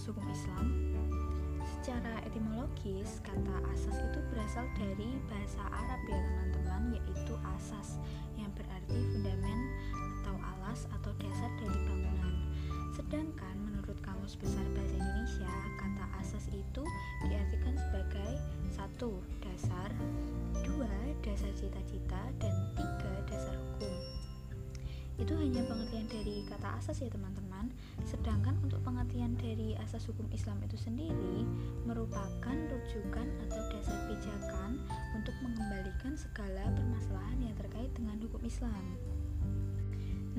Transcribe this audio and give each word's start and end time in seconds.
asas 0.00 0.16
hukum 0.16 0.32
Islam? 0.32 0.66
Secara 1.60 2.24
etimologis, 2.24 3.20
kata 3.20 3.52
asas 3.68 4.00
itu 4.00 4.16
berasal 4.32 4.64
dari 4.72 5.20
bahasa 5.28 5.60
Arab 5.68 6.00
ya 6.08 6.16
teman-teman, 6.24 6.96
yaitu 6.96 7.36
asas 7.52 8.00
yang 8.40 8.48
berarti 8.56 8.96
fundamen 8.96 9.60
atau 10.24 10.40
alas 10.40 10.88
atau 10.88 11.12
dasar 11.20 11.52
dari 11.60 11.76
bangunan. 11.84 12.32
Sedangkan 12.96 13.52
menurut 13.60 14.00
Kamus 14.00 14.40
Besar 14.40 14.64
Bahasa 14.72 14.96
Indonesia, 14.96 15.52
kata 15.76 16.04
asas 16.16 16.48
itu 16.48 16.84
diartikan 17.28 17.76
sebagai 17.76 18.40
satu 18.72 19.20
dasar 19.44 19.92
Itu 25.20 25.36
hanya 25.36 25.60
pengertian 25.68 26.08
dari 26.08 26.42
kata 26.48 26.80
asas 26.80 27.04
ya 27.04 27.12
teman-teman. 27.12 27.68
Sedangkan 28.08 28.56
untuk 28.64 28.80
pengertian 28.80 29.36
dari 29.36 29.76
asas 29.84 30.08
hukum 30.08 30.24
Islam 30.32 30.56
itu 30.64 30.80
sendiri 30.80 31.44
merupakan 31.84 32.56
rujukan 32.72 33.28
atau 33.46 33.60
dasar 33.68 34.00
pijakan 34.08 34.80
untuk 35.12 35.36
mengembalikan 35.44 36.16
segala 36.16 36.72
permasalahan 36.72 37.38
yang 37.44 37.54
terkait 37.60 37.92
dengan 37.92 38.16
hukum 38.24 38.40
Islam. 38.42 38.96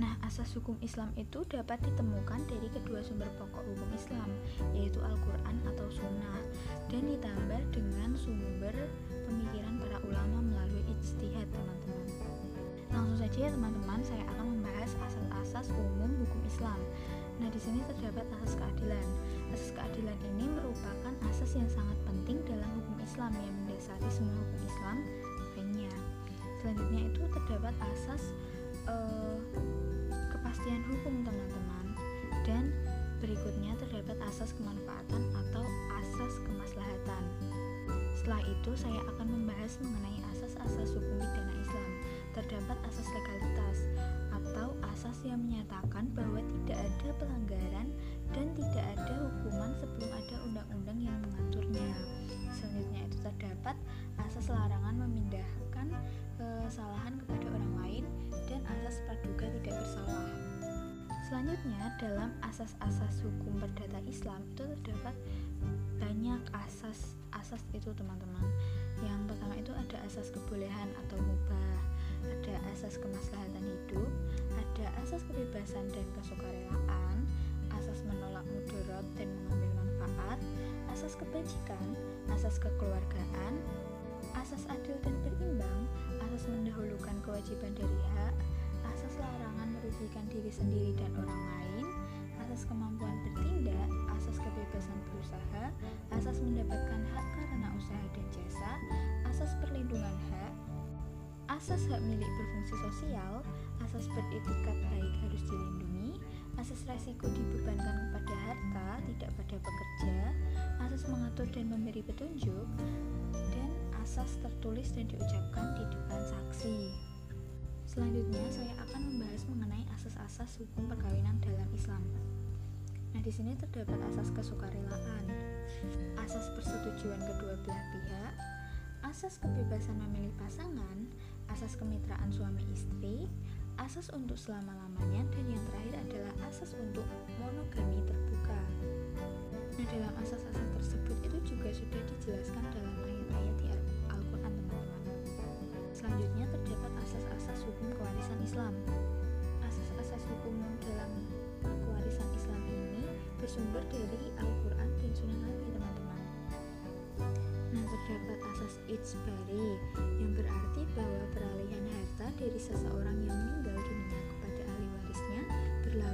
Nah, 0.02 0.16
asas 0.24 0.48
hukum 0.56 0.80
Islam 0.80 1.12
itu 1.20 1.44
dapat 1.46 1.84
ditemukan 1.84 2.48
dari 2.48 2.72
kedua 2.72 3.04
sumber 3.04 3.28
pokok 3.36 3.60
hukum 3.60 3.90
Islam, 3.92 4.30
yaitu 4.72 5.04
Al-Quran 5.04 5.56
atau 5.68 5.88
Sunnah, 5.92 6.42
dan 6.88 7.12
ditambah 7.12 7.62
dengan 7.76 8.16
sumber 8.16 8.72
pemikiran 9.28 9.84
para 9.84 10.00
ulama 10.08 10.40
melalui 10.42 10.82
ijtihad, 10.96 11.44
teman-teman. 11.52 12.08
Langsung 12.92 13.20
saja 13.20 13.38
ya, 13.46 13.50
teman-teman, 13.52 14.00
saya 14.00 14.24
akan 14.32 14.41
membahas 14.92 15.16
asas-asas 15.16 15.72
umum 15.76 16.12
hukum 16.20 16.42
Islam. 16.44 16.80
Nah, 17.40 17.50
di 17.50 17.60
sini 17.60 17.80
terdapat 17.88 18.28
asas 18.42 18.60
keadilan. 18.60 19.08
Asas 19.52 19.72
keadilan 19.76 20.20
ini 20.36 20.46
merupakan 20.52 21.14
asas 21.32 21.52
yang 21.56 21.70
sangat 21.72 21.98
penting 22.04 22.44
dalam 22.44 22.70
hukum 22.76 22.98
Islam 23.00 23.32
yang 23.36 23.56
mendasari 23.64 24.10
semua 24.12 24.36
hukum 24.36 24.62
Islam 24.68 24.98
lainnya. 25.56 25.94
Selanjutnya 26.60 27.02
itu 27.08 27.22
terdapat 27.32 27.74
asas 27.88 28.24
uh, 28.86 29.40
kepastian 30.30 30.82
hukum 30.92 31.24
teman-teman 31.26 31.86
dan 32.44 32.64
berikutnya 33.24 33.78
terdapat 33.78 34.18
asas 34.28 34.54
kemanfaatan 34.58 35.24
atau 35.34 35.66
asas 36.02 36.34
kemaslahatan 36.46 37.24
setelah 38.22 38.42
itu 38.46 38.72
saya 38.78 39.02
akan 39.02 39.28
membahas 39.34 39.82
mengenai 39.82 40.22
asas-asas 40.30 40.94
hukum 40.94 41.18
pidana 41.18 41.54
Islam 41.58 41.92
terdapat 42.38 42.78
asas 42.86 43.08
legalitas 43.10 43.51
atau 44.52 44.76
asas 44.92 45.16
yang 45.24 45.40
menyatakan 45.40 46.12
bahwa 46.12 46.44
tidak 46.44 46.84
ada 46.84 47.10
pelanggaran 47.24 47.88
dan 48.36 48.46
tidak 48.52 48.84
ada 49.00 49.16
hukuman 49.24 49.72
sebelum 49.80 50.12
ada 50.12 50.36
undang-undang 50.44 51.00
yang 51.00 51.16
mengaturnya 51.24 51.88
selanjutnya 52.52 53.02
itu 53.08 53.18
terdapat 53.24 53.76
asas 54.28 54.52
larangan 54.52 54.96
memindahkan 55.08 55.88
kesalahan 56.68 57.16
kepada 57.24 57.46
orang 57.48 57.74
lain 57.80 58.04
dan 58.52 58.60
asas 58.68 59.00
praduga 59.08 59.48
tidak 59.60 59.76
bersalah. 59.80 60.28
Selanjutnya, 61.32 61.96
dalam 61.96 62.32
asas-asas 62.44 63.24
hukum 63.24 63.56
perdata 63.56 64.04
Islam 64.04 64.44
itu 64.52 64.68
terdapat 64.84 65.16
banyak 65.96 66.42
asas 66.52 67.16
asas 67.32 67.64
itu 67.72 67.88
teman-teman. 67.96 68.44
Yang 69.00 69.32
pertama 69.32 69.54
itu 69.56 69.72
ada 69.72 69.98
asas 70.04 70.28
kebolehan 70.36 70.92
atau 71.08 71.16
mubah, 71.24 71.80
ada 72.28 72.56
asas 72.76 73.00
ada 73.00 73.41
asas 75.12 75.28
kebebasan 75.28 75.92
dan 75.92 76.08
kesukarelaan, 76.16 77.28
asas 77.76 78.00
menolak 78.08 78.48
mudarat 78.48 79.04
dan 79.20 79.28
mengambil 79.28 79.84
manfaat, 79.84 80.40
asas 80.88 81.20
kebajikan, 81.20 81.84
asas 82.32 82.56
kekeluargaan, 82.56 83.60
asas 84.40 84.64
adil 84.72 84.96
dan 85.04 85.12
berimbang, 85.28 85.84
asas 86.24 86.48
mendahulukan 86.48 87.12
kewajiban 87.28 87.76
dari 87.76 88.00
hak, 88.16 88.32
asas 88.88 89.20
larangan 89.20 89.76
merugikan 89.76 90.24
diri 90.32 90.48
sendiri 90.48 90.96
dan 90.96 91.12
orang 91.20 91.44
lain, 91.60 91.86
asas 92.48 92.64
kemampuan 92.64 93.12
bertindak, 93.28 93.92
asas 94.16 94.40
kebebasan 94.40 94.96
berusaha, 95.12 95.76
asas 96.16 96.40
mendapatkan 96.40 97.04
hak 97.12 97.26
karena 97.36 97.68
usaha 97.76 98.06
dan 98.16 98.28
jasa, 98.32 98.72
asas 99.28 99.52
perlindungan 99.60 100.16
hak, 100.32 100.56
asas 101.52 101.84
hak 101.92 102.00
milik 102.00 102.32
berfungsi 102.40 102.80
sosial, 102.80 103.44
asas 103.92 104.08
beretikat 104.16 104.78
baik 104.88 105.14
harus 105.20 105.44
dilindungi, 105.52 106.16
asas 106.56 106.80
resiko 106.88 107.28
dibebankan 107.28 108.08
kepada 108.08 108.36
harta, 108.48 108.90
tidak 109.04 109.30
pada 109.36 109.56
pekerja, 109.60 110.20
asas 110.88 111.12
mengatur 111.12 111.44
dan 111.52 111.68
memberi 111.68 112.00
petunjuk, 112.00 112.68
dan 113.36 113.72
asas 114.00 114.40
tertulis 114.40 114.96
dan 114.96 115.12
diucapkan 115.12 115.76
di 115.76 115.84
depan 115.92 116.24
saksi. 116.24 116.78
Selanjutnya, 117.84 118.48
saya 118.48 118.72
akan 118.80 119.12
membahas 119.12 119.44
mengenai 119.52 119.84
asas-asas 120.00 120.64
hukum 120.64 120.88
perkawinan 120.88 121.36
dalam 121.44 121.68
Islam. 121.76 122.00
Nah, 123.12 123.20
di 123.20 123.28
sini 123.28 123.60
terdapat 123.60 124.00
asas 124.08 124.32
kesukarelaan, 124.32 125.28
asas 126.16 126.48
persetujuan 126.56 127.20
kedua 127.28 127.60
belah 127.68 127.84
pihak, 127.92 128.36
asas 129.04 129.36
kebebasan 129.36 130.00
memilih 130.00 130.32
pasangan, 130.40 131.12
asas 131.52 131.76
kemitraan 131.76 132.32
suami 132.32 132.64
istri, 132.72 133.11
asas 133.92 134.08
untuk 134.16 134.40
selama-lamanya, 134.40 135.20
dan 135.36 135.46
yang 135.52 135.60
terakhir 135.68 136.00
adalah 136.00 136.32
asas 136.48 136.80
untuk 136.80 137.04
monogami 137.44 138.00
terbuka. 138.08 138.56
Nah, 139.76 139.84
dalam 139.92 140.16
asas-asas 140.16 140.64
tersebut 140.80 141.20
itu 141.28 141.38
juga 141.44 141.76
sudah 141.76 142.00
dijelaskan 142.08 142.64
dalam 142.72 142.96
ayat-ayat 143.36 143.60
di 143.60 143.68
Al-Quran, 144.08 144.54
teman-teman. 144.64 145.04
Selanjutnya 145.92 146.48
terdapat 146.56 146.92
asas-asas 147.04 147.68
hukum 147.68 147.92
kewarisan 148.00 148.40
Islam. 148.40 148.72
Asas-asas 149.68 150.24
hukum 150.24 150.56
dalam 150.88 151.12
kewarisan 151.60 152.32
Islam 152.32 152.64
ini 152.72 153.04
bersumber 153.44 153.84
dari 153.92 154.32
Al-Quran 154.40 154.88
dan 155.04 155.12
Sunnah 155.12 155.36
Nabi, 155.36 155.68
teman-teman. 155.68 156.22
Nah, 157.76 157.84
terdapat 157.84 158.40
asas 158.56 158.80
ijbari 158.88 159.68
yang 160.16 160.32
berarti 160.32 160.82
bahwa 160.96 161.24
peralihan 161.36 161.84
harta 161.92 162.28
dari 162.40 162.60
seseorang 162.60 163.20
yang 163.28 163.36
meninggal 163.36 163.71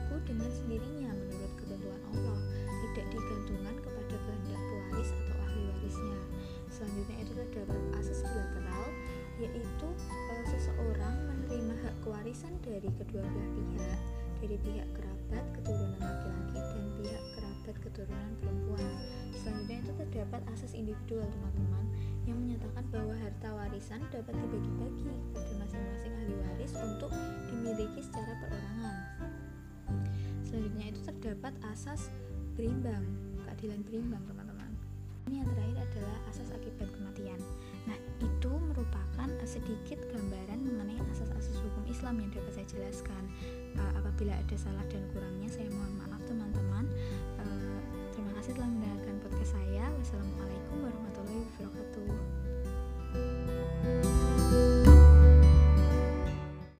berlaku 0.07 0.23
dengan 0.23 0.51
sendirinya 0.55 1.11
menurut 1.11 1.51
ketentuan 1.59 2.01
Allah, 2.15 2.39
tidak 2.95 3.05
digantungkan 3.11 3.75
kepada 3.83 4.15
kehendak 4.23 4.61
pewaris 4.71 5.09
atau 5.11 5.35
ahli 5.43 5.61
warisnya. 5.67 6.19
Selanjutnya 6.71 7.17
itu 7.19 7.31
terdapat 7.35 7.81
asas 7.99 8.19
bilateral 8.23 8.87
yaitu 9.37 9.89
e, 10.07 10.33
seseorang 10.47 11.15
menerima 11.27 11.75
hak 11.83 11.95
kewarisan 12.07 12.55
dari 12.63 12.87
kedua 12.95 13.21
belah 13.21 13.51
pihak, 13.51 13.99
dari 14.39 14.57
pihak 14.63 14.87
kerabat 14.95 15.45
keturunan 15.59 15.99
laki-laki 15.99 16.59
dan 16.63 16.85
pihak 17.03 17.23
kerabat 17.35 17.75
keturunan 17.83 18.31
perempuan. 18.39 18.91
Selanjutnya 19.35 19.77
itu 19.83 19.91
terdapat 20.07 20.41
asas 20.55 20.71
individual 20.71 21.27
teman-teman 21.27 21.85
yang 22.23 22.39
menyatakan 22.39 22.83
bahwa 22.95 23.13
harta 23.19 23.49
warisan 23.51 23.99
dapat 24.07 24.33
dibagi-bagi 24.39 25.11
kepada 25.35 25.51
masing-masing 25.59 26.13
ahli 26.15 26.33
waris 26.47 26.73
untuk 26.79 27.11
dimiliki 27.51 27.99
secara 27.99 28.31
perorangan. 28.39 29.46
Selanjutnya 30.67 30.91
itu 30.91 30.99
terdapat 31.07 31.53
asas 31.71 32.11
berimbang, 32.59 32.99
keadilan 33.39 33.87
berimbang 33.87 34.19
teman-teman. 34.27 34.67
Ini 35.31 35.39
yang 35.39 35.47
terakhir 35.47 35.79
adalah 35.79 36.17
asas 36.27 36.51
akibat 36.51 36.91
kematian. 36.91 37.39
Nah, 37.87 37.95
itu 38.19 38.51
merupakan 38.51 39.31
sedikit 39.47 39.95
gambaran 40.11 40.59
mengenai 40.59 40.99
asas-asas 41.15 41.55
hukum 41.63 41.87
Islam 41.87 42.19
yang 42.19 42.35
dapat 42.35 42.51
saya 42.51 42.67
jelaskan. 42.67 43.23
Uh, 43.79 43.91
apabila 43.95 44.35
ada 44.35 44.55
salah 44.59 44.83
dan 44.91 45.07
kurangnya, 45.15 45.47
saya 45.47 45.71
mohon 45.71 46.03
maaf 46.03 46.19
teman-teman. 46.27 46.83
Uh, 47.39 47.79
terima 48.11 48.35
kasih 48.35 48.51
telah 48.59 48.67
mendengarkan 48.67 48.96